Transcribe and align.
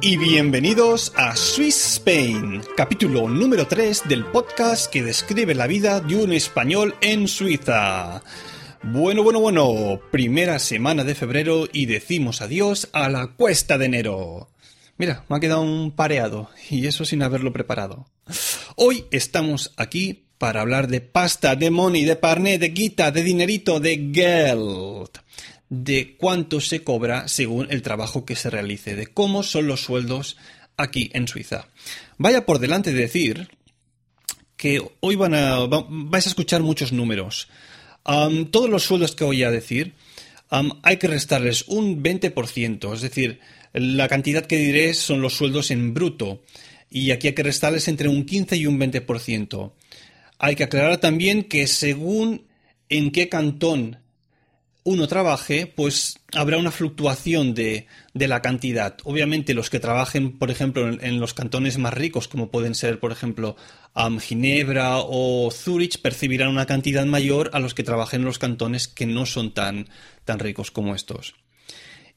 Y 0.00 0.16
bienvenidos 0.16 1.12
a 1.16 1.36
Swiss 1.36 1.94
Spain, 1.96 2.62
capítulo 2.76 3.28
número 3.28 3.66
3 3.66 4.04
del 4.08 4.24
podcast 4.24 4.90
que 4.90 5.02
describe 5.02 5.54
la 5.54 5.66
vida 5.66 6.00
de 6.00 6.16
un 6.16 6.32
español 6.32 6.94
en 7.00 7.28
Suiza. 7.28 8.22
Bueno, 8.82 9.22
bueno, 9.22 9.40
bueno, 9.40 10.00
primera 10.10 10.58
semana 10.58 11.04
de 11.04 11.14
febrero 11.14 11.68
y 11.72 11.86
decimos 11.86 12.40
adiós 12.40 12.88
a 12.92 13.08
la 13.08 13.28
cuesta 13.28 13.78
de 13.78 13.86
enero. 13.86 14.48
Mira, 14.96 15.24
me 15.28 15.36
ha 15.36 15.40
quedado 15.40 15.62
un 15.62 15.92
pareado 15.92 16.50
y 16.70 16.86
eso 16.86 17.04
sin 17.04 17.22
haberlo 17.22 17.52
preparado. 17.52 18.06
Hoy 18.76 19.04
estamos 19.10 19.72
aquí 19.76 20.26
para 20.38 20.60
hablar 20.60 20.88
de 20.88 21.00
pasta, 21.00 21.56
de 21.56 21.70
money, 21.70 22.04
de 22.04 22.16
parné, 22.16 22.58
de 22.58 22.68
guita, 22.68 23.10
de 23.10 23.22
dinerito, 23.22 23.80
de 23.80 24.10
geld 24.12 25.10
de 25.70 26.16
cuánto 26.16 26.60
se 26.60 26.82
cobra 26.82 27.28
según 27.28 27.66
el 27.70 27.82
trabajo 27.82 28.24
que 28.24 28.36
se 28.36 28.50
realice, 28.50 28.96
de 28.96 29.06
cómo 29.06 29.42
son 29.42 29.66
los 29.66 29.82
sueldos 29.82 30.36
aquí 30.76 31.10
en 31.12 31.28
Suiza. 31.28 31.68
Vaya 32.16 32.46
por 32.46 32.58
delante 32.58 32.92
de 32.92 33.00
decir 33.00 33.48
que 34.56 34.82
hoy 35.00 35.16
van 35.16 35.34
a, 35.34 35.58
vais 35.88 36.26
a 36.26 36.28
escuchar 36.28 36.62
muchos 36.62 36.92
números. 36.92 37.48
Todos 38.04 38.70
los 38.70 38.84
sueldos 38.84 39.14
que 39.14 39.24
voy 39.24 39.42
a 39.42 39.50
decir 39.50 39.94
hay 40.82 40.96
que 40.96 41.08
restarles 41.08 41.64
un 41.68 42.02
20%, 42.02 42.94
es 42.94 43.00
decir, 43.02 43.40
la 43.72 44.08
cantidad 44.08 44.46
que 44.46 44.56
diré 44.56 44.94
son 44.94 45.20
los 45.20 45.34
sueldos 45.34 45.70
en 45.70 45.92
bruto 45.92 46.42
y 46.90 47.10
aquí 47.10 47.28
hay 47.28 47.34
que 47.34 47.42
restarles 47.42 47.86
entre 47.88 48.08
un 48.08 48.24
15 48.24 48.56
y 48.56 48.66
un 48.66 48.80
20%. 48.80 49.72
Hay 50.38 50.54
que 50.54 50.64
aclarar 50.64 50.98
también 50.98 51.44
que 51.44 51.66
según 51.66 52.46
en 52.88 53.10
qué 53.10 53.28
cantón 53.28 53.98
uno 54.88 55.06
trabaje, 55.06 55.66
pues 55.66 56.18
habrá 56.32 56.56
una 56.56 56.70
fluctuación 56.70 57.52
de, 57.52 57.86
la 58.14 58.40
cantidad. 58.40 58.96
Obviamente 59.04 59.52
los 59.52 59.68
que 59.68 59.80
trabajen, 59.80 60.38
por 60.38 60.50
ejemplo, 60.50 60.88
en, 60.88 61.20
los 61.20 61.34
cantones 61.34 61.76
más 61.76 61.92
ricos, 61.92 62.26
como 62.26 62.50
pueden 62.50 62.74
ser, 62.74 62.98
por 62.98 63.12
ejemplo, 63.12 63.54
Ginebra 64.18 64.96
o 64.96 65.50
Zurich, 65.50 66.00
percibirán 66.00 66.48
una 66.48 66.64
cantidad 66.64 67.04
mayor 67.04 67.50
a 67.52 67.58
los 67.58 67.74
que 67.74 67.82
trabajen 67.82 68.22
en 68.22 68.26
los 68.26 68.38
cantones 68.38 68.88
que 68.88 69.04
no 69.04 69.26
son 69.26 69.52
tan, 69.52 69.90
tan 70.24 70.38
ricos 70.38 70.70
como 70.70 70.94
estos. 70.94 71.34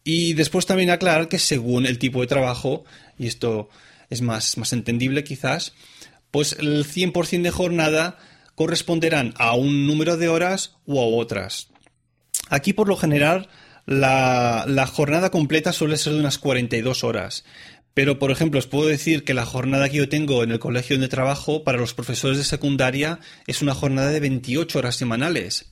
Y 0.06 0.33
después 0.33 0.66
también 0.66 0.91
aclarar 0.91 1.28
que 1.28 1.39
según 1.39 1.85
el 1.85 2.00
tipo 2.00 2.22
de 2.22 2.28
trabajo, 2.28 2.85
y 3.19 3.28
esto 3.28 3.67
es 4.09 4.22
más, 4.22 4.58
más 4.58 4.72
entendible 4.72 5.25
quizás, 5.25 5.73
pues 6.31 6.53
el 6.58 6.85
100% 6.85 7.41
de 7.41 7.51
jornada 7.51 8.18
corresponderán 8.56 9.34
a 9.38 9.56
un 9.56 9.88
número 9.88 10.16
de 10.16 10.29
horas 10.29 10.78
o 10.85 11.01
a 11.01 11.06
otras. 11.06 11.70
Aquí, 12.51 12.73
por 12.73 12.89
lo 12.89 12.97
general, 12.97 13.47
la, 13.85 14.85
jornada 14.94 15.31
completa 15.31 15.72
suele 15.72 15.97
ser 15.97 16.13
de 16.13 16.19
unas 16.19 16.38
42 16.38 17.06
horas. 17.06 17.45
Pero, 17.94 18.19
por 18.19 18.29
ejemplo, 18.29 18.59
os 18.59 18.67
puedo 18.67 18.88
decir 18.88 19.23
que 19.23 19.34
la 19.34 19.45
jornada 19.45 19.88
que 19.88 19.97
yo 19.97 20.09
tengo 20.09 20.44
en 20.44 20.51
el 20.51 20.59
colegio 20.59 21.00
de 21.00 21.07
trabajo 21.07 21.63
para 21.63 21.78
los 21.78 21.94
profesores 21.94 22.38
de 22.38 22.44
secundaria 22.44 23.19
es 23.47 23.62
una 23.62 23.73
jornada 23.73 24.09
de 24.09 24.19
28 24.19 24.79
horas 24.79 24.97
semanales. 24.97 25.72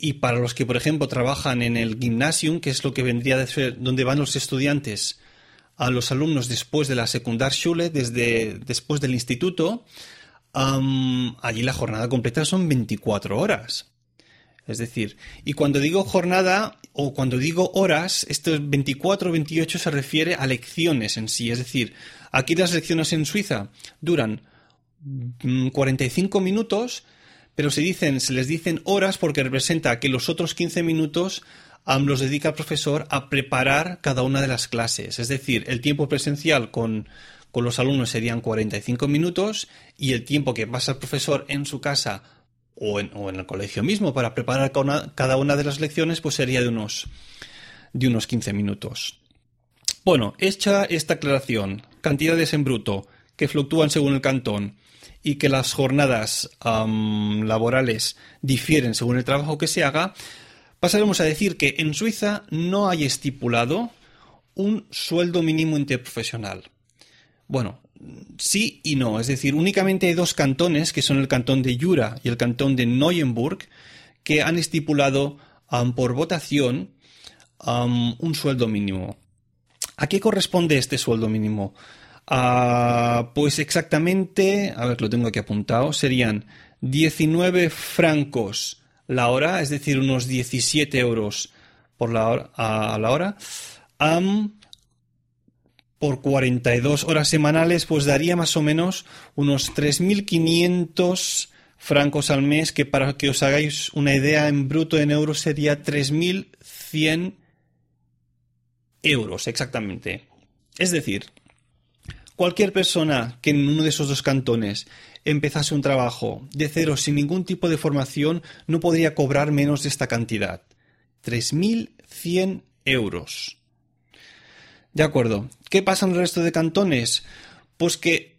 y 0.00 0.12
para 0.14 0.38
los 0.38 0.54
que, 0.54 0.64
por 0.64 0.78
ejemplo, 0.78 1.06
trabajan 1.06 1.60
en 1.60 1.76
el 1.76 1.98
gymnasium, 1.98 2.60
que 2.60 2.70
es 2.70 2.82
lo 2.82 2.94
que 2.94 3.02
vendría 3.02 3.36
de 3.36 3.46
ser 3.46 3.78
donde 3.78 4.04
van 4.04 4.18
los 4.18 4.36
estudiantes 4.36 5.20
a 5.76 5.90
los 5.90 6.12
alumnos 6.12 6.48
después 6.48 6.88
de 6.88 6.94
la 6.94 7.06
Sekundarschule, 7.06 7.90
desde 7.90 8.58
después 8.64 9.02
del 9.02 9.12
instituto, 9.12 9.84
allí 10.54 11.62
la 11.62 11.74
jornada 11.74 12.08
completa 12.08 12.46
son 12.46 12.68
24 12.68 13.38
horas. 13.38 13.95
Es 14.66 14.78
decir, 14.78 15.16
y 15.44 15.52
cuando 15.52 15.78
digo 15.78 16.02
jornada 16.04 16.78
o 16.92 17.14
cuando 17.14 17.38
digo 17.38 17.70
horas, 17.74 18.26
esto 18.28 18.56
24 18.60 19.30
o 19.30 19.32
28 19.32 19.78
se 19.78 19.90
refiere 19.90 20.34
a 20.34 20.46
lecciones 20.46 21.16
en 21.16 21.28
sí. 21.28 21.50
Es 21.50 21.58
decir, 21.58 21.94
aquí 22.32 22.54
las 22.56 22.72
lecciones 22.72 23.12
en 23.12 23.26
Suiza 23.26 23.70
duran 24.00 24.42
45 25.72 26.40
mm, 26.40 26.42
minutos, 26.42 27.04
pero 27.54 27.70
se, 27.70 27.80
dicen, 27.80 28.20
se 28.20 28.32
les 28.32 28.48
dicen 28.48 28.80
horas 28.84 29.18
porque 29.18 29.44
representa 29.44 30.00
que 30.00 30.08
los 30.08 30.28
otros 30.28 30.54
15 30.54 30.82
minutos 30.82 31.42
los 32.00 32.18
dedica 32.18 32.48
el 32.48 32.54
profesor 32.54 33.06
a 33.10 33.30
preparar 33.30 34.00
cada 34.00 34.22
una 34.22 34.40
de 34.40 34.48
las 34.48 34.66
clases. 34.66 35.20
Es 35.20 35.28
decir, 35.28 35.64
el 35.68 35.80
tiempo 35.80 36.08
presencial 36.08 36.72
con, 36.72 37.08
con 37.52 37.62
los 37.62 37.78
alumnos 37.78 38.10
serían 38.10 38.40
45 38.40 39.06
minutos 39.06 39.68
y 39.96 40.12
el 40.12 40.24
tiempo 40.24 40.52
que 40.52 40.66
pasa 40.66 40.92
el 40.92 40.98
profesor 40.98 41.44
en 41.48 41.64
su 41.64 41.80
casa 41.80 42.24
o 42.76 43.00
en, 43.00 43.10
el 43.14 43.46
colegio 43.46 43.82
mismo 43.82 44.14
para 44.14 44.34
preparar 44.34 44.72
cada 45.14 45.36
una 45.36 45.56
de 45.56 45.64
las 45.64 45.80
lecciones, 45.80 46.20
pues 46.20 46.34
sería 46.34 46.60
de 46.60 46.68
unos, 46.68 47.08
de 47.92 48.08
unos 48.08 48.26
15 48.26 48.52
minutos. 48.52 49.18
Bueno, 50.04 50.34
hecha 50.38 50.84
esta 50.84 51.14
aclaración, 51.14 51.82
cantidades 52.00 52.52
en 52.52 52.64
bruto 52.64 53.06
que 53.34 53.48
fluctúan 53.48 53.90
según 53.90 54.14
el 54.14 54.20
cantón 54.20 54.76
y 55.22 55.36
que 55.36 55.48
las 55.48 55.72
jornadas 55.72 56.50
laborales 56.62 58.16
difieren 58.42 58.94
según 58.94 59.16
el 59.16 59.24
trabajo 59.24 59.58
que 59.58 59.66
se 59.66 59.82
haga, 59.82 60.14
pasaremos 60.78 61.20
a 61.20 61.24
decir 61.24 61.56
que 61.56 61.74
en 61.78 61.94
Suiza 61.94 62.44
no 62.50 62.88
hay 62.88 63.04
estipulado 63.04 63.90
un 64.54 64.86
sueldo 64.90 65.42
mínimo 65.42 65.76
interprofesional. 65.76 66.70
Bueno, 67.48 67.80
sí 68.38 68.80
y 68.84 68.96
no. 68.96 69.20
Es 69.20 69.26
decir, 69.26 69.54
únicamente 69.54 70.06
hay 70.06 70.14
dos 70.14 70.34
cantones, 70.34 70.92
que 70.92 71.02
son 71.02 71.18
el 71.18 71.28
cantón 71.28 71.62
de 71.62 71.78
Jura 71.80 72.16
y 72.22 72.28
el 72.28 72.36
cantón 72.36 72.76
de 72.76 72.86
Neuenburg, 72.86 73.68
que 74.22 74.42
han 74.42 74.58
estipulado 74.58 75.38
por 75.94 76.14
votación 76.14 76.90
un 77.58 78.34
sueldo 78.34 78.68
mínimo. 78.68 79.16
¿A 79.96 80.06
qué 80.08 80.20
corresponde 80.20 80.78
este 80.78 80.98
sueldo 80.98 81.28
mínimo? 81.28 81.74
Ah, 82.26 83.30
pues 83.34 83.58
exactamente, 83.58 84.74
a 84.76 84.86
ver, 84.86 85.00
lo 85.00 85.08
tengo 85.08 85.28
aquí 85.28 85.38
apuntado, 85.38 85.92
serían 85.92 86.44
19 86.80 87.70
francos 87.70 88.82
la 89.06 89.28
hora, 89.28 89.62
es 89.62 89.70
decir, 89.70 89.98
unos 89.98 90.26
17 90.26 90.98
euros 90.98 91.52
por 91.96 92.12
la 92.12 92.28
hora, 92.28 92.50
a, 92.56 92.98
la 92.98 93.10
hora 93.10 93.36
por 95.98 96.20
42 96.20 97.04
horas 97.04 97.28
semanales, 97.28 97.86
pues 97.86 98.04
daría 98.04 98.36
más 98.36 98.56
o 98.56 98.62
menos 98.62 99.06
unos 99.34 99.72
3.500 99.74 101.48
francos 101.78 102.30
al 102.30 102.42
mes, 102.42 102.72
que 102.72 102.84
para 102.84 103.14
que 103.14 103.30
os 103.30 103.42
hagáis 103.42 103.90
una 103.92 104.14
idea 104.14 104.48
en 104.48 104.68
bruto 104.68 104.98
en 104.98 105.10
euros 105.10 105.40
sería 105.40 105.82
3.100 105.82 107.34
euros 109.02 109.46
exactamente. 109.46 110.24
Es 110.78 110.90
decir, 110.90 111.26
cualquier 112.34 112.72
persona 112.72 113.38
que 113.40 113.50
en 113.50 113.68
uno 113.68 113.82
de 113.82 113.88
esos 113.88 114.08
dos 114.08 114.22
cantones 114.22 114.86
empezase 115.24 115.74
un 115.74 115.82
trabajo 115.82 116.46
de 116.52 116.68
cero 116.68 116.96
sin 116.96 117.14
ningún 117.14 117.44
tipo 117.44 117.68
de 117.68 117.78
formación 117.78 118.42
no 118.66 118.80
podría 118.80 119.14
cobrar 119.14 119.52
menos 119.52 119.82
de 119.82 119.88
esta 119.88 120.06
cantidad. 120.06 120.62
3.100 121.24 122.62
euros. 122.84 123.58
De 124.96 125.02
acuerdo. 125.02 125.50
¿Qué 125.68 125.82
pasa 125.82 126.06
en 126.06 126.12
el 126.12 126.16
resto 126.16 126.42
de 126.42 126.52
cantones? 126.52 127.22
Pues 127.76 127.98
que 127.98 128.34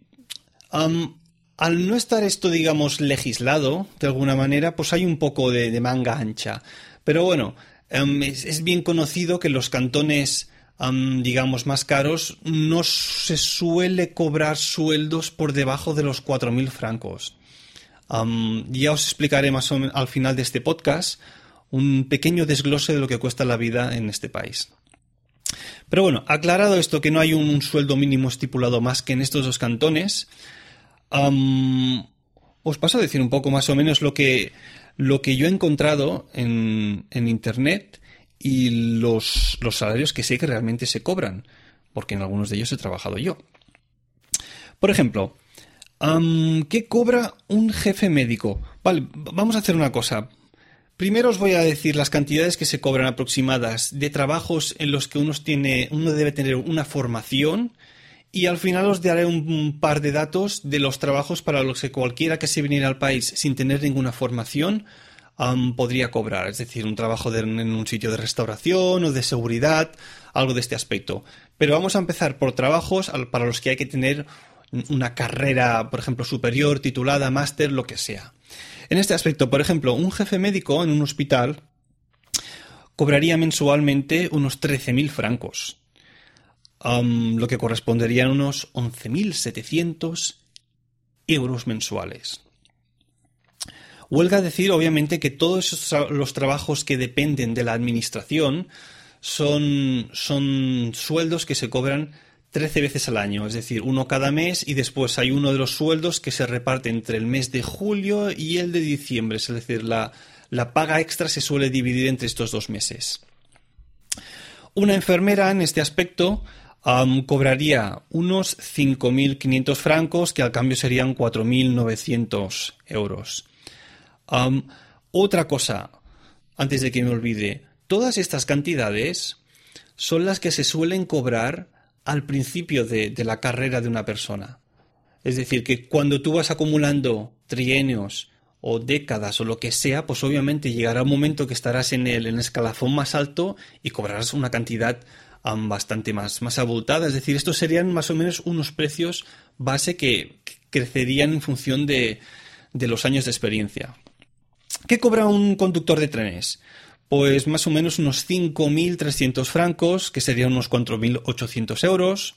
al 0.70 1.86
no 1.86 1.94
estar 1.94 2.24
esto, 2.24 2.50
digamos, 2.50 3.00
legislado, 3.00 3.86
de 4.00 4.08
alguna 4.08 4.34
manera, 4.34 4.74
pues 4.74 4.92
hay 4.92 5.04
un 5.04 5.20
poco 5.20 5.52
de, 5.52 5.80
manga 5.80 6.18
ancha. 6.18 6.64
Pero 7.04 7.22
bueno, 7.22 7.54
es, 7.90 8.64
bien 8.64 8.82
conocido 8.82 9.38
que 9.38 9.50
los 9.50 9.70
cantones, 9.70 10.50
digamos, 10.80 11.66
más 11.66 11.84
caros, 11.84 12.38
no 12.42 12.82
se 12.82 13.36
suele 13.36 14.12
cobrar 14.12 14.56
sueldos 14.56 15.30
por 15.30 15.52
debajo 15.52 15.94
de 15.94 16.02
los 16.02 16.26
4.000 16.26 16.70
francos. 16.70 17.36
ya 18.68 18.90
os 18.90 19.04
explicaré 19.04 19.52
más 19.52 19.70
o 19.70 19.78
menos 19.78 19.94
al 19.94 20.08
final 20.08 20.34
de 20.34 20.42
este 20.42 20.60
podcast 20.60 21.20
un 21.70 22.08
pequeño 22.08 22.46
desglose 22.46 22.94
de 22.94 22.98
lo 22.98 23.06
que 23.06 23.18
cuesta 23.18 23.44
la 23.44 23.56
vida 23.56 23.96
en 23.96 24.10
este 24.10 24.28
país. 24.28 24.70
Pero 25.88 26.02
bueno, 26.02 26.24
aclarado 26.26 26.76
esto 26.76 27.00
que 27.00 27.10
no 27.10 27.20
hay 27.20 27.32
un 27.32 27.62
sueldo 27.62 27.96
mínimo 27.96 28.28
estipulado 28.28 28.80
más 28.80 29.02
que 29.02 29.14
en 29.14 29.22
estos 29.22 29.44
dos 29.44 29.58
cantones, 29.58 30.28
os 31.10 32.78
paso 32.78 32.98
a 32.98 33.00
decir 33.00 33.20
un 33.20 33.30
poco 33.30 33.50
más 33.50 33.68
o 33.70 33.74
menos 33.74 34.02
lo 34.02 34.12
que, 34.12 34.52
lo 34.96 35.22
que 35.22 35.36
yo 35.36 35.46
he 35.46 35.50
encontrado 35.50 36.28
en, 36.34 37.06
en 37.10 37.28
Internet 37.28 38.00
y 38.38 38.98
los, 39.00 39.58
los 39.60 39.76
salarios 39.76 40.12
que 40.12 40.22
sé 40.22 40.38
que 40.38 40.46
realmente 40.46 40.86
se 40.86 41.02
cobran, 41.02 41.46
porque 41.92 42.14
en 42.14 42.22
algunos 42.22 42.50
de 42.50 42.56
ellos 42.56 42.72
he 42.72 42.76
trabajado 42.76 43.18
yo. 43.18 43.38
Por 44.78 44.90
ejemplo, 44.90 45.36
¿qué 46.68 46.86
cobra 46.88 47.34
un 47.48 47.70
jefe 47.70 48.08
médico? 48.08 48.60
Vale, 48.84 49.06
vamos 49.12 49.56
a 49.56 49.60
hacer 49.60 49.74
una 49.74 49.90
cosa. 49.90 50.28
Primero 50.98 51.28
os 51.28 51.38
voy 51.38 51.52
a 51.52 51.60
decir 51.60 51.94
las 51.94 52.10
cantidades 52.10 52.56
que 52.56 52.64
se 52.64 52.80
cobran 52.80 53.06
aproximadas 53.06 53.96
de 54.00 54.10
trabajos 54.10 54.74
en 54.80 54.90
los 54.90 55.06
que 55.06 55.20
uno, 55.20 55.32
tiene, 55.32 55.86
uno 55.92 56.10
debe 56.10 56.32
tener 56.32 56.56
una 56.56 56.84
formación 56.84 57.70
y 58.32 58.46
al 58.46 58.58
final 58.58 58.86
os 58.86 59.00
daré 59.00 59.24
un, 59.24 59.78
par 59.78 60.00
de 60.00 60.10
datos 60.10 60.68
de 60.68 60.80
los 60.80 60.98
trabajos 60.98 61.40
para 61.40 61.62
los 61.62 61.80
que 61.80 61.92
cualquiera 61.92 62.40
que 62.40 62.48
se 62.48 62.62
viniera 62.62 62.88
al 62.88 62.98
país 62.98 63.32
sin 63.36 63.54
tener 63.54 63.80
ninguna 63.80 64.10
formación 64.10 64.86
podría 65.76 66.10
cobrar. 66.10 66.48
Es 66.48 66.58
decir, 66.58 66.84
un 66.84 66.96
trabajo 66.96 67.32
en 67.32 67.60
un 67.60 67.86
sitio 67.86 68.10
de 68.10 68.16
restauración 68.16 69.04
o 69.04 69.12
de 69.12 69.22
seguridad, 69.22 69.92
algo 70.34 70.52
de 70.52 70.60
este 70.60 70.74
aspecto. 70.74 71.22
Pero 71.58 71.74
vamos 71.74 71.94
a 71.94 72.00
empezar 72.00 72.38
por 72.38 72.54
trabajos 72.56 73.12
para 73.30 73.46
los 73.46 73.60
que 73.60 73.70
hay 73.70 73.76
que 73.76 73.86
tener 73.86 74.26
una 74.88 75.14
carrera, 75.14 75.90
por 75.90 76.00
ejemplo, 76.00 76.24
superior, 76.24 76.80
titulada, 76.80 77.30
máster, 77.30 77.70
lo 77.70 77.84
que 77.84 77.96
sea. 77.96 78.32
En 78.88 78.98
este 78.98 79.14
aspecto, 79.14 79.50
por 79.50 79.60
ejemplo, 79.60 79.92
un 79.94 80.10
jefe 80.10 80.38
médico 80.38 80.82
en 80.82 80.90
un 80.90 81.02
hospital 81.02 81.62
cobraría 82.96 83.36
mensualmente 83.36 84.28
unos 84.32 84.60
13.000 84.60 85.08
francos, 85.10 85.76
lo 86.82 87.46
que 87.46 87.58
correspondería 87.58 88.26
a 88.26 88.30
unos 88.30 88.72
11.700 88.72 90.36
euros 91.26 91.66
mensuales. 91.66 92.40
Huelga 94.10 94.40
decir, 94.40 94.70
obviamente, 94.70 95.20
que 95.20 95.30
todos 95.30 95.92
los 96.10 96.32
trabajos 96.32 96.84
que 96.84 96.96
dependen 96.96 97.54
de 97.54 97.64
la 97.64 97.74
administración 97.74 98.68
son, 99.20 100.08
son 100.12 100.92
sueldos 100.94 101.44
que 101.44 101.54
se 101.54 101.68
cobran 101.68 102.12
13 102.50 102.80
veces 102.80 103.08
al 103.08 103.18
año, 103.18 103.46
es 103.46 103.52
decir, 103.52 103.82
uno 103.82 104.08
cada 104.08 104.30
mes 104.30 104.66
y 104.66 104.74
después 104.74 105.18
hay 105.18 105.30
uno 105.30 105.52
de 105.52 105.58
los 105.58 105.72
sueldos 105.72 106.20
que 106.20 106.30
se 106.30 106.46
reparte 106.46 106.88
entre 106.88 107.18
el 107.18 107.26
mes 107.26 107.52
de 107.52 107.62
julio 107.62 108.30
y 108.30 108.58
el 108.58 108.72
de 108.72 108.80
diciembre, 108.80 109.36
es 109.36 109.48
decir, 109.48 109.84
la, 109.84 110.12
paga 110.72 111.00
extra 111.00 111.28
se 111.28 111.42
suele 111.42 111.68
dividir 111.68 112.06
entre 112.06 112.26
estos 112.26 112.50
dos 112.50 112.70
meses. 112.70 113.20
Una 114.74 114.94
enfermera 114.94 115.50
en 115.50 115.60
este 115.60 115.80
aspecto 115.80 116.42
cobraría 117.26 118.02
unos 118.08 118.56
5.500 118.56 119.74
francos, 119.76 120.32
que 120.32 120.42
al 120.42 120.52
cambio 120.52 120.76
serían 120.76 121.14
4.900 121.14 122.74
euros. 122.86 123.44
otra 125.10 125.48
cosa, 125.48 125.90
antes 126.56 126.80
de 126.80 126.90
que 126.90 127.02
me 127.02 127.10
olvide, 127.10 127.66
todas 127.88 128.16
estas 128.16 128.46
cantidades 128.46 129.36
son 129.96 130.24
las 130.24 130.40
que 130.40 130.50
se 130.50 130.64
suelen 130.64 131.04
cobrar 131.04 131.77
al 132.08 132.24
principio 132.24 132.86
de, 132.86 133.12
la 133.22 133.38
carrera 133.38 133.82
de 133.82 133.88
una 133.88 134.06
persona. 134.06 134.60
Es 135.24 135.36
decir, 135.36 135.62
que 135.62 135.88
cuando 135.88 136.22
tú 136.22 136.32
vas 136.32 136.50
acumulando 136.50 137.34
trienios 137.46 138.30
o 138.62 138.78
décadas 138.78 139.38
o 139.42 139.44
lo 139.44 139.58
que 139.58 139.72
sea, 139.72 140.06
pues 140.06 140.24
obviamente 140.24 140.72
llegará 140.72 141.02
un 141.02 141.10
momento 141.10 141.46
que 141.46 141.52
estarás 141.52 141.92
en 141.92 142.06
el, 142.06 142.26
en 142.26 142.38
escalafón 142.38 142.94
más 142.94 143.14
alto 143.14 143.56
y 143.82 143.90
cobrarás 143.90 144.32
una 144.32 144.50
cantidad 144.50 145.00
bastante 145.44 146.14
más, 146.14 146.40
más 146.40 146.58
abultada. 146.58 147.06
Es 147.06 147.12
decir, 147.12 147.36
estos 147.36 147.58
serían 147.58 147.92
más 147.92 148.08
o 148.08 148.14
menos 148.14 148.40
unos 148.40 148.72
precios 148.72 149.26
base 149.58 149.98
que, 149.98 150.40
crecerían 150.70 151.34
en 151.34 151.42
función 151.42 151.84
de, 151.84 152.20
de 152.72 152.88
los 152.88 153.04
años 153.04 153.26
de 153.26 153.32
experiencia. 153.32 153.96
¿Qué 154.86 154.98
cobra 154.98 155.26
un 155.26 155.56
conductor 155.56 156.00
de 156.00 156.08
trenes? 156.08 156.60
Pues 157.08 157.46
más 157.46 157.66
o 157.66 157.70
menos 157.70 157.98
unos 157.98 158.28
5.300 158.28 159.44
francos, 159.46 160.10
que 160.10 160.20
serían 160.20 160.52
unos 160.52 160.70
4.800 160.70 161.84
euros. 161.84 162.34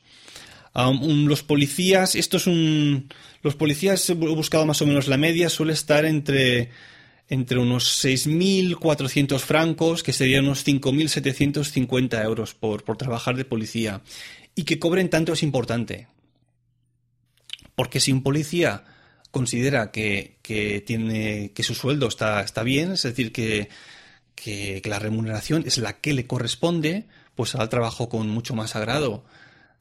los 0.74 1.44
policías, 1.44 2.16
esto 2.16 2.38
es 2.38 2.48
un... 2.48 3.10
Los 3.42 3.56
policías, 3.56 4.10
he 4.10 4.14
buscado 4.14 4.66
más 4.66 4.82
o 4.82 4.86
menos 4.86 5.08
la 5.08 5.18
media, 5.18 5.50
suele 5.50 5.74
estar 5.74 6.06
entre, 6.06 6.70
entre 7.28 7.58
unos 7.58 8.06
6.400 8.06 9.40
francos, 9.40 10.04
que 10.04 10.14
serían 10.14 10.46
unos 10.46 10.66
5.750 10.66 12.24
euros 12.24 12.54
por, 12.54 12.84
por 12.84 12.98
trabajar 12.98 13.36
de 13.36 13.46
policía. 13.46 14.02
Y 14.56 14.64
que 14.64 14.80
cobren 14.80 15.10
tanto 15.10 15.34
es 15.34 15.44
importante. 15.44 16.08
Porque 17.76 18.00
si 18.00 18.12
un 18.12 18.24
policía 18.24 18.86
considera 19.32 19.92
que, 19.92 20.38
que, 20.42 20.82
tiene, 20.82 21.52
que 21.54 21.64
su 21.64 21.74
sueldo 21.74 22.08
está, 22.08 22.42
está 22.42 22.64
bien, 22.64 22.92
es 22.92 23.04
decir, 23.04 23.32
que 23.32 23.70
que, 24.36 24.82
la 24.86 25.00
remuneración 25.00 25.64
es 25.66 25.78
la 25.78 26.00
que 26.00 26.14
le 26.14 26.28
corresponde, 26.28 27.08
pues 27.36 27.56
al 27.56 27.70
trabajo 27.70 28.10
con 28.10 28.30
mucho 28.30 28.56
más 28.56 28.76
agrado. 28.76 29.24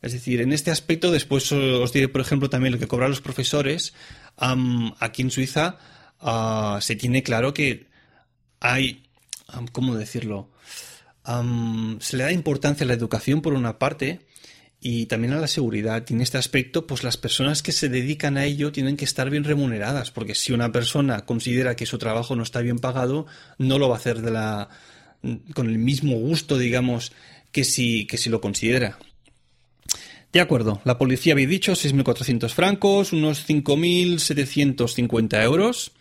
Es 0.02 0.12
decir, 0.12 0.40
en 0.40 0.52
este 0.52 0.70
aspecto, 0.70 1.10
después 1.10 1.50
os 1.52 1.92
diré, 1.92 2.08
por 2.08 2.20
ejemplo, 2.20 2.48
también 2.48 2.72
lo 2.72 2.78
que 2.78 2.88
cobran 2.88 3.10
los 3.10 3.20
profesores. 3.20 3.94
aquí 4.36 5.22
en 5.22 5.30
Suiza 5.30 5.78
ah, 6.20 6.78
se 6.80 6.96
tiene 6.96 7.22
claro 7.22 7.52
que 7.52 7.88
hay, 8.60 9.04
¿cómo 9.72 9.96
decirlo? 9.96 10.50
se 12.00 12.16
le 12.16 12.24
da 12.24 12.32
importancia 12.32 12.84
a 12.84 12.88
la 12.88 12.94
educación 12.94 13.40
por 13.40 13.52
una 13.52 13.78
parte, 13.78 14.26
y 14.80 15.06
también 15.06 15.34
a 15.34 15.40
la 15.40 15.46
seguridad. 15.46 16.04
Y 16.08 16.14
en 16.14 16.22
este 16.22 16.38
aspecto, 16.38 16.86
pues 16.86 17.04
las 17.04 17.16
personas 17.16 17.62
que 17.62 17.72
se 17.72 17.88
dedican 17.88 18.36
a 18.36 18.46
ello 18.46 18.72
tienen 18.72 18.96
que 18.96 19.04
estar 19.04 19.28
bien 19.30 19.44
remuneradas, 19.44 20.10
porque 20.10 20.34
si 20.34 20.52
una 20.52 20.72
persona 20.72 21.26
considera 21.26 21.76
que 21.76 21.86
su 21.86 21.98
trabajo 21.98 22.34
no 22.34 22.42
está 22.42 22.60
bien 22.60 22.78
pagado, 22.78 23.26
no 23.58 23.78
lo 23.78 23.88
va 23.88 23.96
a 23.96 23.98
hacer 23.98 24.22
de 24.22 24.30
la 24.30 24.68
con 25.54 25.68
el 25.68 25.76
mismo 25.78 26.16
gusto, 26.16 26.56
digamos, 26.56 27.12
que 27.52 27.64
si, 27.64 28.06
que 28.06 28.16
si 28.16 28.30
lo 28.30 28.40
considera. 28.40 28.98
De 30.32 30.40
acuerdo, 30.40 30.80
la 30.84 30.96
policía 30.96 31.34
había 31.34 31.46
dicho 31.46 31.72
6.400 31.72 32.48
francos, 32.50 33.12
unos 33.12 33.46
5.750 33.48 35.42
euros. 35.42 35.92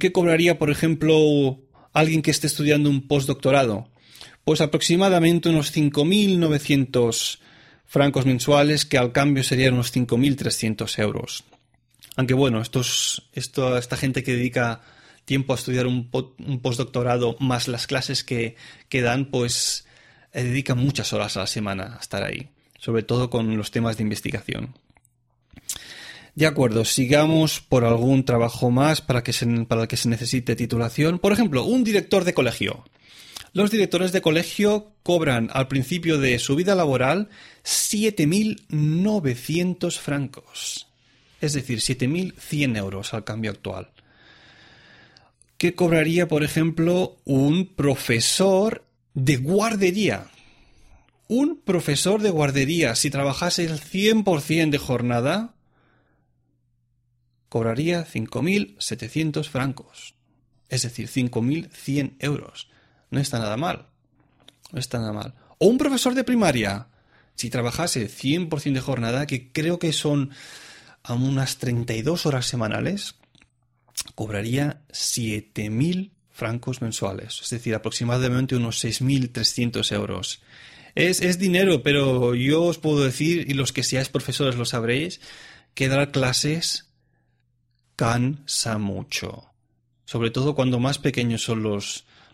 ¿Qué 0.00 0.10
cobraría, 0.10 0.58
por 0.58 0.70
ejemplo, 0.70 1.60
alguien 1.92 2.22
que 2.22 2.30
esté 2.30 2.46
estudiando 2.46 2.88
un 2.90 3.06
postdoctorado? 3.06 3.88
Pues 4.44 4.60
aproximadamente 4.60 5.48
unos 5.48 5.74
5.900 5.74 7.38
francos 7.86 8.26
mensuales, 8.26 8.84
que 8.84 8.98
al 8.98 9.12
cambio 9.12 9.42
serían 9.42 9.74
unos 9.74 9.94
5.300 9.94 10.98
euros. 10.98 11.44
Aunque 12.16 12.34
bueno, 12.34 12.62
esta 12.62 13.96
gente 13.96 14.22
que 14.22 14.32
dedica 14.32 14.82
tiempo 15.24 15.52
a 15.52 15.56
estudiar 15.56 15.86
un, 15.86 16.10
postdoctorado 16.62 17.36
más 17.40 17.68
las 17.68 17.86
clases 17.86 18.24
que, 18.24 18.56
dan, 18.90 19.26
pues 19.26 19.86
eh, 20.32 20.44
dedican 20.44 20.78
muchas 20.78 21.12
horas 21.12 21.36
a 21.36 21.40
la 21.40 21.46
semana 21.46 21.96
a 21.96 22.00
estar 22.00 22.22
ahí, 22.22 22.48
sobre 22.78 23.02
todo 23.02 23.30
con 23.30 23.56
los 23.56 23.70
temas 23.70 23.96
de 23.96 24.02
investigación. 24.02 24.74
De 26.34 26.46
acuerdo, 26.46 26.84
sigamos 26.84 27.60
por 27.60 27.84
algún 27.84 28.24
trabajo 28.24 28.70
más 28.70 29.00
para, 29.00 29.22
para 29.68 29.82
el 29.82 29.88
que 29.88 29.96
se 29.96 30.08
necesite 30.08 30.56
titulación. 30.56 31.20
Por 31.20 31.32
ejemplo, 31.32 31.64
un 31.64 31.84
director 31.84 32.24
de 32.24 32.34
colegio. 32.34 32.84
Los 33.52 33.70
directores 33.70 34.12
de 34.12 34.20
colegio 34.20 34.90
cobran 35.04 35.48
al 35.52 35.68
principio 35.68 36.18
de 36.18 36.40
su 36.40 36.56
vida 36.56 36.74
laboral 36.74 37.28
7.900 37.64 39.98
francos, 39.98 40.88
es 41.40 41.52
decir, 41.52 41.78
7.100 41.78 42.76
euros 42.76 43.14
al 43.14 43.22
cambio 43.22 43.52
actual. 43.52 43.92
¿Qué 45.56 45.76
cobraría, 45.76 46.26
por 46.26 46.42
ejemplo, 46.42 47.16
un 47.24 47.66
profesor 47.66 48.84
de 49.14 49.36
guardería? 49.36 50.26
Un 51.28 51.60
profesor 51.64 52.22
de 52.22 52.30
guardería, 52.30 52.96
si 52.96 53.08
trabajase 53.08 53.64
el 53.64 53.80
100% 53.80 54.70
de 54.70 54.78
jornada, 54.78 55.54
cobraría 57.48 58.04
5.700 58.04 59.48
francos, 59.48 60.16
es 60.68 60.82
decir, 60.82 61.08
5.100 61.08 62.16
euros. 62.18 62.68
No 63.14 63.20
está 63.20 63.38
nada 63.38 63.56
mal. 63.56 63.86
No 64.72 64.80
está 64.80 64.98
nada 64.98 65.12
mal. 65.12 65.34
O 65.58 65.68
un 65.68 65.78
profesor 65.78 66.16
de 66.16 66.24
primaria, 66.24 66.88
si 67.36 67.48
trabajase 67.48 68.08
100% 68.10 68.72
de 68.72 68.80
jornada, 68.80 69.28
que 69.28 69.52
creo 69.52 69.78
que 69.78 69.92
son 69.92 70.30
a 71.04 71.14
unas 71.14 71.58
32 71.58 72.26
horas 72.26 72.46
semanales, 72.46 73.14
cobraría 74.16 74.82
7.000 74.90 76.10
francos 76.32 76.82
mensuales, 76.82 77.40
es 77.40 77.50
decir, 77.50 77.76
aproximadamente 77.76 78.56
unos 78.56 78.84
6.300 78.84 79.92
euros. 79.92 80.42
Es, 80.96 81.20
es, 81.20 81.38
dinero, 81.38 81.84
pero 81.84 82.34
yo 82.34 82.64
os 82.64 82.78
puedo 82.78 83.04
decir, 83.04 83.48
y 83.48 83.54
los 83.54 83.72
que 83.72 83.84
seáis 83.84 84.08
profesores 84.08 84.56
lo 84.56 84.64
sabréis, 84.64 85.20
que 85.74 85.88
dar 85.88 86.10
clases 86.10 86.90
cansa 87.94 88.78
mucho. 88.78 89.44
Sobre 90.04 90.32
todo 90.32 90.56
cuando 90.56 90.80
más 90.80 90.98
pequeños 90.98 91.44
son 91.44 91.62
los, 91.62 92.06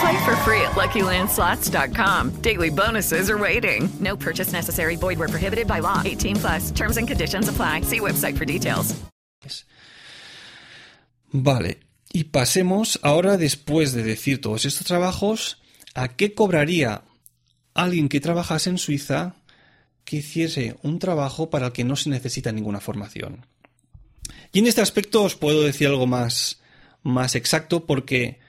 Play 0.00 0.24
for 0.24 0.36
free 0.44 0.60
at 0.62 0.72
LuckyLandSlots.com. 0.76 2.42
Daily 2.42 2.70
bonuses 2.70 3.30
are 3.30 3.38
waiting. 3.38 3.88
No 4.00 4.16
purchase 4.16 4.52
necessary. 4.52 4.96
Void 4.96 5.18
where 5.18 5.28
prohibited 5.28 5.66
by 5.66 5.80
law. 5.80 6.02
18 6.04 6.36
plus. 6.36 6.70
Terms 6.70 6.96
and 6.96 7.08
conditions 7.08 7.48
apply. 7.48 7.82
See 7.82 8.00
website 8.00 8.38
for 8.38 8.44
details. 8.44 8.94
Vale, 11.32 11.78
y 12.12 12.24
pasemos 12.24 12.98
ahora, 13.02 13.36
después 13.36 13.92
de 13.92 14.02
decir 14.02 14.40
todos 14.40 14.64
estos 14.64 14.86
trabajos, 14.86 15.58
a 15.94 16.08
qué 16.08 16.34
cobraría 16.34 17.02
alguien 17.74 18.08
que 18.08 18.20
trabajase 18.20 18.70
en 18.70 18.78
Suiza 18.78 19.36
que 20.04 20.16
hiciese 20.16 20.76
un 20.82 20.98
trabajo 20.98 21.50
para 21.50 21.66
el 21.66 21.72
que 21.72 21.84
no 21.84 21.94
se 21.94 22.10
necesita 22.10 22.50
ninguna 22.50 22.80
formación. 22.80 23.46
Y 24.52 24.58
en 24.58 24.66
este 24.66 24.80
aspecto 24.80 25.22
os 25.22 25.36
puedo 25.36 25.62
decir 25.62 25.86
algo 25.86 26.08
más, 26.08 26.60
más 27.04 27.36
exacto 27.36 27.86
porque 27.86 28.40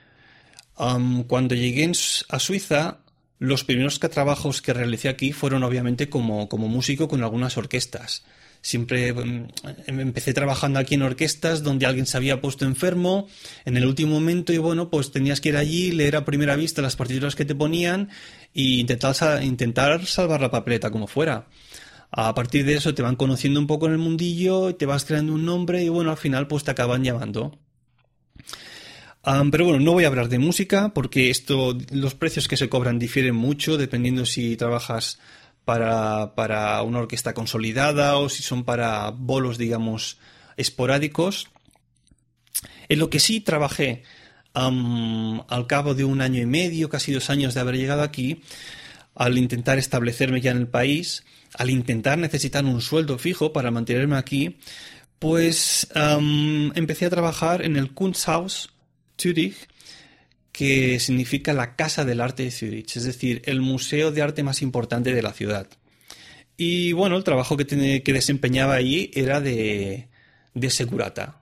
cuando 1.28 1.56
llegué 1.56 1.92
a 2.30 2.40
Suiza, 2.40 3.00
los 3.38 3.64
primeros 3.64 4.00
trabajos 4.00 4.62
que 4.62 4.74
realicé 4.74 5.10
aquí 5.10 5.32
fueron 5.32 5.64
obviamente 5.64 6.10
como, 6.10 6.48
músico 6.48 7.08
con 7.08 7.24
algunas 7.24 7.58
orquestas. 7.58 8.24
Siempre 8.62 9.14
mm, 9.14 9.48
empecé 9.88 10.34
trabajando 10.34 10.80
aquí 10.80 10.94
en 10.96 11.02
orquestas 11.02 11.64
donde 11.64 11.88
alguien 11.88 12.06
se 12.06 12.18
había 12.18 12.42
puesto 12.42 12.66
enfermo 12.66 13.28
en 13.66 13.78
el 13.78 13.86
último 13.86 14.14
momento 14.14 14.54
y 14.54 14.60
bueno, 14.60 14.90
pues 14.90 15.12
tenías 15.12 15.42
que 15.42 15.50
ir 15.50 15.58
allí, 15.58 15.92
leer 15.92 16.16
a 16.16 16.26
primera 16.26 16.56
vista 16.56 16.84
las 16.84 16.96
partituras 16.96 17.36
que 17.36 17.46
te 17.46 17.56
ponían 17.56 18.10
e 18.54 18.62
intentar, 18.62 19.44
intentar 19.44 20.06
salvar 20.06 20.42
la 20.42 20.52
papeleta 20.52 20.92
como 20.92 21.08
fuera. 21.08 21.48
A 22.12 22.36
partir 22.36 22.66
de 22.66 22.76
eso 22.76 22.94
te 22.94 23.02
van 23.02 23.16
conociendo 23.16 23.60
un 23.60 23.68
poco 23.68 23.88
en 23.88 23.94
el 23.94 23.98
mundillo, 23.98 24.76
te 24.76 24.86
vas 24.86 25.06
creando 25.06 25.34
un 25.34 25.46
nombre 25.46 25.84
y 25.84 25.90
bueno, 25.90 26.12
al 26.12 26.18
final 26.18 26.48
pues 26.48 26.64
te 26.64 26.72
acaban 26.72 27.04
llamando. 27.04 27.58
Pero 29.24 29.66
bueno, 29.66 29.80
no 29.80 29.94
voy 29.94 30.04
a 30.04 30.08
hablar 30.08 30.30
de 30.30 30.40
música 30.40 30.90
porque 30.94 31.30
esto, 31.30 31.78
los 31.92 32.16
precios 32.16 32.48
que 32.48 32.58
se 32.58 32.70
cobran 32.70 32.98
difieren 32.98 33.36
mucho 33.36 33.78
dependiendo 33.78 34.26
si 34.26 34.58
trabajas 34.58 35.20
para, 35.64 36.82
una 36.82 37.00
orquesta 37.00 37.34
consolidada 37.34 38.18
o 38.18 38.30
si 38.30 38.44
son 38.44 38.64
para 38.64 39.12
bolos, 39.12 39.58
digamos, 39.58 40.18
esporádicos. 40.58 41.50
En 42.90 43.00
lo 43.00 43.10
que 43.10 43.20
sí 43.20 43.42
trabajé 43.42 44.04
al 44.54 45.68
cabo 45.68 45.94
de 45.94 46.04
un 46.04 46.22
año 46.22 46.42
y 46.42 46.46
medio, 46.46 46.90
casi 46.90 47.14
dos 47.14 47.30
años 47.30 47.54
de 47.54 47.62
haber 47.62 47.78
llegado 47.78 48.02
aquí, 48.02 48.42
al 49.16 49.38
intentar 49.38 49.78
establecerme 49.78 50.42
ya 50.42 50.52
en 50.52 50.58
el 50.58 50.68
país, 50.68 51.24
al 51.54 51.70
intentar 51.70 52.18
necesitar 52.18 52.66
un 52.66 52.82
sueldo 52.82 53.18
fijo 53.18 53.54
para 53.54 53.72
mantenerme 53.72 54.18
aquí, 54.18 54.58
pues 55.20 55.88
empecé 56.76 57.06
a 57.06 57.10
trabajar 57.12 57.64
en 57.64 57.78
el 57.78 57.94
Kunsthaus 57.94 58.70
Zürich 59.22 59.68
que 60.52 61.00
significa 61.00 61.54
la 61.54 61.76
Casa 61.76 62.06
del 62.06 62.22
Arte 62.22 62.44
de 62.44 62.52
Zurich, 62.52 62.98
es 62.98 63.04
decir, 63.04 63.42
el 63.46 63.62
museo 63.62 64.12
de 64.12 64.22
arte 64.22 64.44
más 64.44 64.62
importante 64.62 65.14
de 65.14 65.22
la 65.22 65.34
ciudad. 65.34 65.68
Y 66.58 66.92
bueno, 66.92 67.18
el 67.18 67.24
trabajo 67.24 67.58
que, 67.58 68.04
que 68.04 68.14
desempeñaba 68.14 68.76
allí 68.76 69.12
era 69.14 69.40
de, 69.40 70.10
de 70.54 70.70
segurata. 70.70 71.42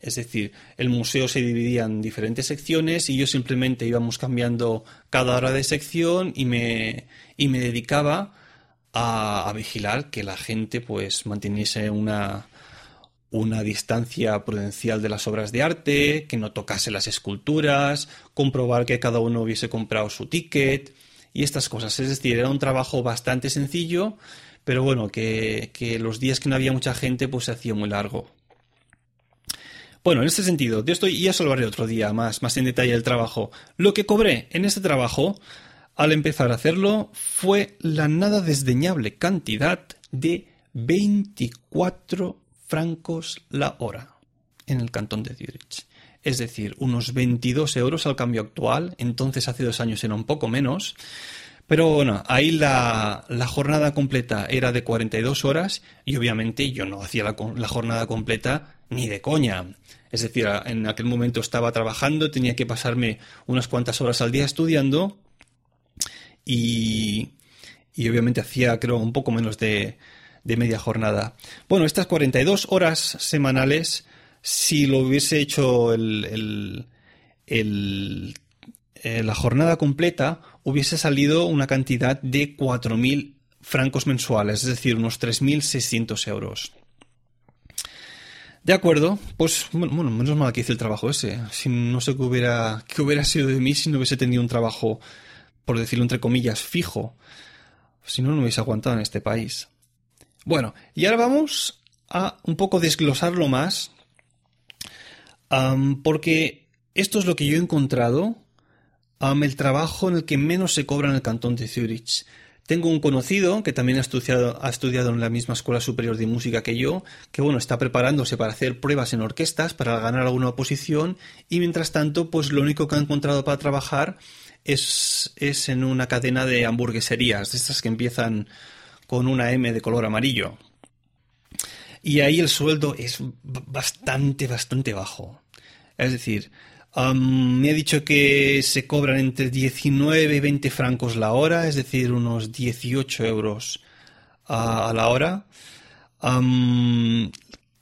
Es 0.00 0.16
decir, 0.16 0.52
el 0.76 0.88
museo 0.88 1.26
se 1.28 1.40
dividía 1.40 1.84
en 1.84 2.02
diferentes 2.02 2.46
secciones 2.46 3.08
y 3.08 3.16
yo 3.16 3.26
simplemente 3.26 3.86
íbamos 3.86 4.18
cambiando 4.18 4.84
cada 5.08 5.36
hora 5.36 5.52
de 5.52 5.64
sección 5.64 6.32
y 6.36 6.44
me, 6.44 7.06
y 7.36 7.48
me 7.48 7.60
dedicaba 7.60 8.34
a, 8.92 9.48
a 9.48 9.52
vigilar 9.52 10.10
que 10.10 10.22
la 10.22 10.36
gente 10.36 10.80
pues 10.80 11.26
manteniese 11.26 11.90
una, 11.90 12.48
una 13.36 13.62
distancia 13.62 14.44
prudencial 14.44 15.02
de 15.02 15.08
las 15.08 15.26
obras 15.26 15.52
de 15.52 15.62
arte, 15.62 16.26
que 16.26 16.36
no 16.36 16.52
tocase 16.52 16.90
las 16.90 17.06
esculturas, 17.06 18.08
comprobar 18.34 18.86
que 18.86 18.98
cada 18.98 19.18
uno 19.18 19.42
hubiese 19.42 19.68
comprado 19.68 20.10
su 20.10 20.26
ticket 20.26 20.94
y 21.32 21.42
estas 21.42 21.68
cosas. 21.68 21.98
Es 22.00 22.08
decir, 22.08 22.38
era 22.38 22.48
un 22.48 22.58
trabajo 22.58 23.02
bastante 23.02 23.50
sencillo, 23.50 24.16
pero 24.64 24.82
bueno, 24.82 25.08
que, 25.08 25.98
los 26.00 26.18
días 26.18 26.40
que 26.40 26.48
no 26.48 26.54
había 26.54 26.72
mucha 26.72 26.94
gente 26.94 27.28
pues 27.28 27.44
se 27.44 27.52
hacía 27.52 27.74
muy 27.74 27.88
largo. 27.88 28.30
Bueno, 30.02 30.22
en 30.22 30.28
este 30.28 30.42
sentido, 30.42 30.82
de 30.82 30.92
esto 30.92 31.06
ya 31.08 31.30
os 31.30 31.40
hablaré 31.40 31.66
otro 31.66 31.86
día 31.86 32.12
más, 32.12 32.42
más 32.42 32.56
en 32.56 32.64
detalle 32.64 32.92
del 32.92 33.02
trabajo. 33.02 33.50
Lo 33.76 33.92
que 33.92 34.06
cobré 34.06 34.48
en 34.50 34.64
este 34.64 34.80
trabajo, 34.80 35.38
al 35.94 36.12
empezar 36.12 36.52
a 36.52 36.54
hacerlo, 36.54 37.10
fue 37.12 37.76
la 37.80 38.08
nada 38.08 38.40
desdeñable 38.40 39.16
cantidad 39.16 39.80
de 40.12 40.46
24 40.72 42.45
francos 42.66 43.44
la 43.50 43.76
hora 43.78 44.16
en 44.66 44.80
el 44.80 44.90
cantón 44.90 45.22
de 45.22 45.34
Zurich. 45.34 45.86
Es 46.22 46.38
decir, 46.38 46.74
unos 46.78 47.14
22 47.14 47.76
euros 47.76 48.06
al 48.06 48.16
cambio 48.16 48.40
actual, 48.40 48.94
entonces 48.98 49.46
hace 49.48 49.62
dos 49.62 49.80
años 49.80 50.02
era 50.02 50.14
un 50.14 50.24
poco 50.24 50.48
menos. 50.48 50.96
Pero 51.66 51.88
bueno, 51.90 52.22
ahí 52.26 52.52
la, 52.52 53.24
jornada 53.46 53.92
completa 53.92 54.46
era 54.48 54.72
de 54.72 54.84
42 54.84 55.44
horas 55.44 55.82
y 56.04 56.16
obviamente 56.16 56.70
yo 56.72 56.86
no 56.86 57.02
hacía 57.02 57.24
la, 57.24 57.36
la, 57.56 57.68
jornada 57.68 58.06
completa 58.06 58.76
ni 58.88 59.08
de 59.08 59.20
coña. 59.20 59.76
Es 60.10 60.22
decir, 60.22 60.48
en 60.64 60.86
aquel 60.86 61.06
momento 61.06 61.40
estaba 61.40 61.72
trabajando, 61.72 62.30
tenía 62.30 62.54
que 62.54 62.66
pasarme 62.66 63.18
unas 63.46 63.68
cuantas 63.68 64.00
horas 64.00 64.20
al 64.20 64.30
día 64.30 64.44
estudiando 64.44 65.18
y, 66.44 67.30
y 67.94 68.08
obviamente 68.08 68.40
hacía 68.40 68.78
creo 68.78 68.98
un 68.98 69.12
poco 69.12 69.32
menos 69.32 69.58
de, 69.58 69.98
de 70.46 70.56
media 70.56 70.78
jornada. 70.78 71.34
Bueno, 71.68 71.84
estas 71.84 72.06
42 72.06 72.68
horas 72.70 73.16
semanales, 73.20 74.06
si 74.42 74.86
lo 74.86 75.00
hubiese 75.00 75.40
hecho 75.40 75.92
eh, 75.92 76.84
la 79.22 79.34
jornada 79.34 79.76
completa, 79.76 80.40
hubiese 80.62 80.98
salido 80.98 81.46
una 81.46 81.66
cantidad 81.66 82.20
de 82.22 82.56
4.000 82.56 83.34
francos 83.60 84.06
mensuales, 84.06 84.62
es 84.62 84.68
decir, 84.68 84.94
unos 84.96 85.20
3.600 85.20 86.28
euros. 86.28 86.72
De 88.62 88.72
acuerdo, 88.72 89.18
pues 89.36 89.66
bueno, 89.72 90.10
menos 90.10 90.36
mal 90.36 90.52
que 90.52 90.60
hice 90.60 90.72
el 90.72 90.78
trabajo 90.78 91.10
ese. 91.10 91.40
Si 91.50 91.68
no 91.68 92.00
sé 92.00 92.16
qué 92.16 92.22
hubiera, 92.22 92.84
qué 92.88 93.02
hubiera 93.02 93.24
sido 93.24 93.48
de 93.48 93.60
mí 93.60 93.74
si 93.74 93.90
no 93.90 93.98
hubiese 93.98 94.16
tenido 94.16 94.42
un 94.42 94.48
trabajo, 94.48 95.00
por 95.64 95.78
decirlo 95.78 96.04
entre 96.04 96.20
comillas, 96.20 96.60
fijo. 96.60 97.16
Si 98.04 98.22
no, 98.22 98.32
no 98.32 98.42
hubiese 98.42 98.60
aguantado 98.60 98.96
en 98.96 99.02
este 99.02 99.20
país. 99.20 99.68
Bueno, 100.46 100.74
y 100.94 101.06
ahora 101.06 101.18
vamos 101.18 101.82
a 102.08 102.36
un 102.44 102.54
poco 102.54 102.78
desglosarlo 102.78 103.48
más, 103.48 103.90
porque 106.04 106.68
esto 106.94 107.18
es 107.18 107.26
lo 107.26 107.34
que 107.34 107.46
yo 107.46 107.56
he 107.56 107.60
encontrado, 107.60 108.36
el 109.20 109.56
trabajo 109.56 110.08
en 110.08 110.18
el 110.18 110.24
que 110.24 110.38
menos 110.38 110.72
se 110.72 110.86
cobra 110.86 111.08
en 111.08 111.16
el 111.16 111.22
cantón 111.22 111.56
de 111.56 111.66
Zurich. 111.66 112.24
Tengo 112.64 112.88
un 112.88 113.00
conocido 113.00 113.64
que 113.64 113.72
también 113.72 113.98
ha 113.98 114.02
estudiado, 114.02 114.64
ha 114.64 114.70
estudiado 114.70 115.10
en 115.10 115.18
la 115.18 115.30
misma 115.30 115.54
escuela 115.54 115.80
superior 115.80 116.16
de 116.16 116.28
música 116.28 116.62
que 116.62 116.78
yo, 116.78 117.02
que 117.32 117.42
bueno, 117.42 117.58
está 117.58 117.76
preparándose 117.76 118.36
para 118.36 118.52
hacer 118.52 118.80
pruebas 118.80 119.12
en 119.14 119.22
orquestas, 119.22 119.74
para 119.74 119.98
ganar 119.98 120.22
alguna 120.22 120.54
posición, 120.54 121.18
y 121.48 121.58
mientras 121.58 121.90
tanto, 121.90 122.30
pues 122.30 122.52
lo 122.52 122.62
único 122.62 122.86
que 122.86 122.94
ha 122.94 122.98
encontrado 122.98 123.42
para 123.42 123.58
trabajar 123.58 124.18
es, 124.62 125.32
es 125.34 125.68
en 125.68 125.82
una 125.82 126.06
cadena 126.06 126.46
de 126.46 126.66
hamburgueserías, 126.66 127.50
de 127.50 127.58
estas 127.58 127.82
que 127.82 127.88
empiezan 127.88 128.48
con 129.06 129.26
una 129.28 129.52
M 129.52 129.72
de 129.72 129.80
color 129.80 130.04
amarillo. 130.04 130.56
Y 132.02 132.20
ahí 132.20 132.38
el 132.40 132.48
sueldo 132.48 132.94
es 132.96 133.18
bastante, 133.42 134.46
bastante 134.46 134.92
bajo. 134.92 135.42
Es 135.98 136.12
decir, 136.12 136.50
me 137.14 137.70
ha 137.70 137.74
dicho 137.74 138.04
que 138.04 138.62
se 138.62 138.86
cobran 138.86 139.18
entre 139.18 139.50
19 139.50 140.36
y 140.36 140.40
20 140.40 140.70
francos 140.70 141.16
la 141.16 141.32
hora, 141.32 141.66
es 141.66 141.74
decir, 141.74 142.12
unos 142.12 142.52
18 142.52 143.24
euros 143.26 143.80
a, 144.46 144.92
la 144.94 145.08
hora. 145.08 145.46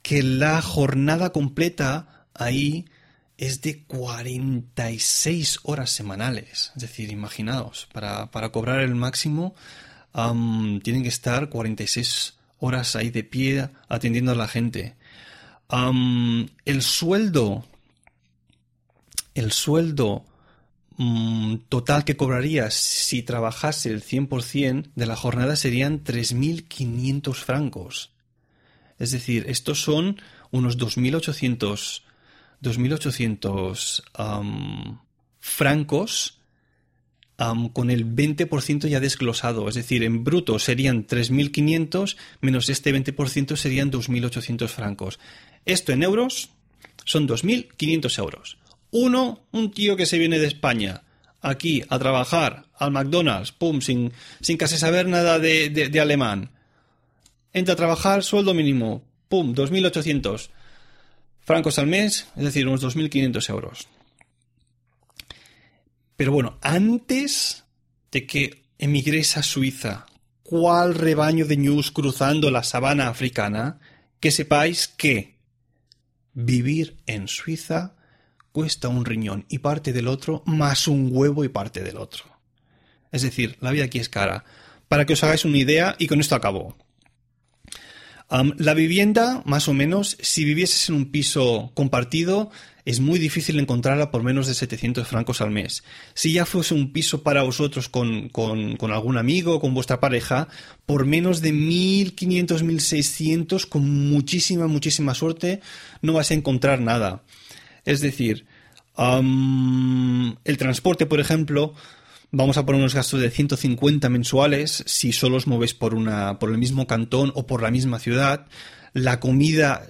que 0.01 0.23
la 0.23 0.61
jornada 0.61 1.31
completa 1.31 2.25
ahí 2.33 2.85
es 3.37 3.61
de 3.61 3.83
46 3.83 5.59
horas 5.63 5.91
semanales. 5.91 6.71
Es 6.75 6.81
decir, 6.81 7.11
imaginaos, 7.11 7.87
para, 7.93 8.31
para 8.31 8.49
cobrar 8.49 8.79
el 8.81 8.95
máximo 8.95 9.55
tienen 10.83 11.03
que 11.03 11.09
estar 11.09 11.49
46 11.49 12.37
horas 12.59 12.95
ahí 12.95 13.09
de 13.09 13.23
pie 13.23 13.69
atendiendo 13.89 14.31
a 14.31 14.35
la 14.35 14.47
gente. 14.47 14.95
el 15.69 16.81
sueldo, 16.81 17.65
el 19.33 19.51
sueldo 19.51 20.25
mm, 20.97 21.55
total 21.67 22.05
que 22.05 22.15
cobrarías 22.15 22.73
si 22.73 23.23
trabajase 23.23 23.89
el 23.89 24.03
100% 24.03 24.91
de 24.95 25.05
la 25.05 25.15
jornada 25.15 25.55
serían 25.55 26.03
3.500 26.03 27.35
francos. 27.35 28.11
Es 28.97 29.11
decir, 29.11 29.45
estos 29.49 29.81
son 29.81 30.21
unos 30.51 30.77
2.800 30.77 32.03
2.800 32.61 34.99
francos 35.39 36.39
con 37.37 37.89
el 37.89 38.05
20% 38.05 38.87
ya 38.87 38.99
desglosado. 38.99 39.67
Es 39.67 39.75
decir, 39.75 40.03
en 40.03 40.23
bruto 40.23 40.59
serían 40.59 41.05
3.500 41.05 42.15
menos 42.41 42.69
este 42.69 42.93
20% 42.93 43.55
serían 43.55 43.91
2.800 43.91 44.67
francos. 44.67 45.19
Esto 45.65 45.91
en 45.91 46.03
euros 46.03 46.49
son 47.03 47.27
2.500 47.27 48.19
euros. 48.19 48.57
Uno, 48.91 49.43
un 49.51 49.71
tío 49.71 49.97
que 49.97 50.05
se 50.05 50.17
viene 50.17 50.39
de 50.39 50.47
España 50.47 51.03
aquí 51.41 51.83
a 51.89 51.99
trabajar 51.99 52.65
al 52.77 52.91
McDonald's, 52.91 53.51
pum, 53.51 53.81
sin, 53.81 54.11
casi 54.57 54.77
saber 54.77 55.07
nada 55.07 55.37
de, 55.37 55.69
de 55.69 55.99
alemán. 55.99 56.51
Entra 57.53 57.73
a 57.73 57.77
trabajar, 57.77 58.23
sueldo 58.23 58.53
mínimo, 58.53 59.03
pum, 59.27 59.53
2.800 59.53 60.49
francos 61.41 61.77
al 61.79 61.87
mes, 61.87 62.27
es 62.35 62.43
decir, 62.43 62.67
unos 62.67 62.83
2.500 62.83 63.49
euros. 63.49 63.87
Pero 66.15 66.31
bueno, 66.31 66.57
antes 66.61 67.65
de 68.11 68.25
que 68.25 68.63
emigres 68.77 69.37
a 69.37 69.43
Suiza, 69.43 70.05
cuál 70.43 70.95
rebaño 70.95 71.45
de 71.45 71.57
news 71.57 71.91
cruzando 71.91 72.51
la 72.51 72.63
sabana 72.63 73.07
africana, 73.07 73.79
que 74.19 74.31
sepáis 74.31 74.87
que 74.87 75.35
vivir 76.33 76.97
en 77.05 77.27
Suiza 77.27 77.95
cuesta 78.51 78.87
un 78.87 79.05
riñón 79.05 79.45
y 79.49 79.59
parte 79.59 79.91
del 79.91 80.07
otro, 80.07 80.43
más 80.45 80.87
un 80.87 81.09
huevo 81.11 81.43
y 81.43 81.49
parte 81.49 81.83
del 81.83 81.97
otro. 81.97 82.23
Es 83.11 83.21
decir, 83.21 83.57
la 83.59 83.71
vida 83.71 83.85
aquí 83.85 83.99
es 83.99 84.09
cara. 84.09 84.45
Para 84.87 85.05
que 85.05 85.13
os 85.13 85.23
hagáis 85.23 85.45
una 85.45 85.57
idea, 85.57 85.95
y 85.99 86.07
con 86.07 86.19
esto 86.21 86.35
acabo 86.35 86.77
la 88.29 88.73
vivienda, 88.73 89.41
más 89.45 89.67
o 89.67 89.73
menos, 89.73 90.17
si 90.19 90.43
vivieses 90.43 90.89
en 90.89 90.95
un 90.95 91.11
piso 91.11 91.71
compartido, 91.73 92.49
es 92.85 92.99
muy 92.99 93.17
difícil 93.17 93.59
encontrarla 93.59 94.11
por 94.11 94.23
menos 94.23 94.47
de 94.47 94.53
700 94.53 95.07
francos 95.07 95.41
al 95.41 95.49
mes. 95.49 95.83
Si 96.13 96.33
ya 96.33 96.45
fuese 96.45 96.75
un 96.75 96.91
piso 96.91 97.23
para 97.23 97.41
vosotros 97.41 97.89
con, 97.89 98.29
con, 98.29 98.91
algún 98.91 99.17
amigo, 99.17 99.59
con 99.59 99.73
vuestra 99.73 99.99
pareja, 99.99 100.47
por 100.85 101.05
menos 101.05 101.41
de 101.41 101.51
1500, 101.51 102.63
1600, 102.63 103.65
con 103.65 104.09
muchísima, 104.09 104.67
muchísima 104.67 105.15
suerte, 105.15 105.61
no 106.01 106.13
vas 106.13 106.29
a 106.29 106.35
encontrar 106.35 106.79
nada. 106.79 107.23
Es 107.85 108.01
decir, 108.01 108.45
el 108.97 110.57
transporte, 110.57 111.07
por 111.07 111.19
ejemplo, 111.19 111.73
vamos 112.35 112.57
a 112.57 112.65
poner 112.65 112.81
unos 112.81 112.93
gastos 112.93 113.21
de 113.21 113.31
150 113.31 114.09
mensuales 114.09 114.83
si 114.85 115.13
solo 115.13 115.37
os 115.37 115.47
movéis 115.47 115.73
por, 115.73 115.95
una, 115.95 116.37
por 116.37 116.51
el 116.51 116.57
mismo 116.57 116.85
cantón 116.85 117.31
o 117.33 117.47
por 117.47 117.61
la 117.61 117.71
misma 117.71 117.97
ciudad. 117.97 118.47
La 118.93 119.21
comida, 119.21 119.87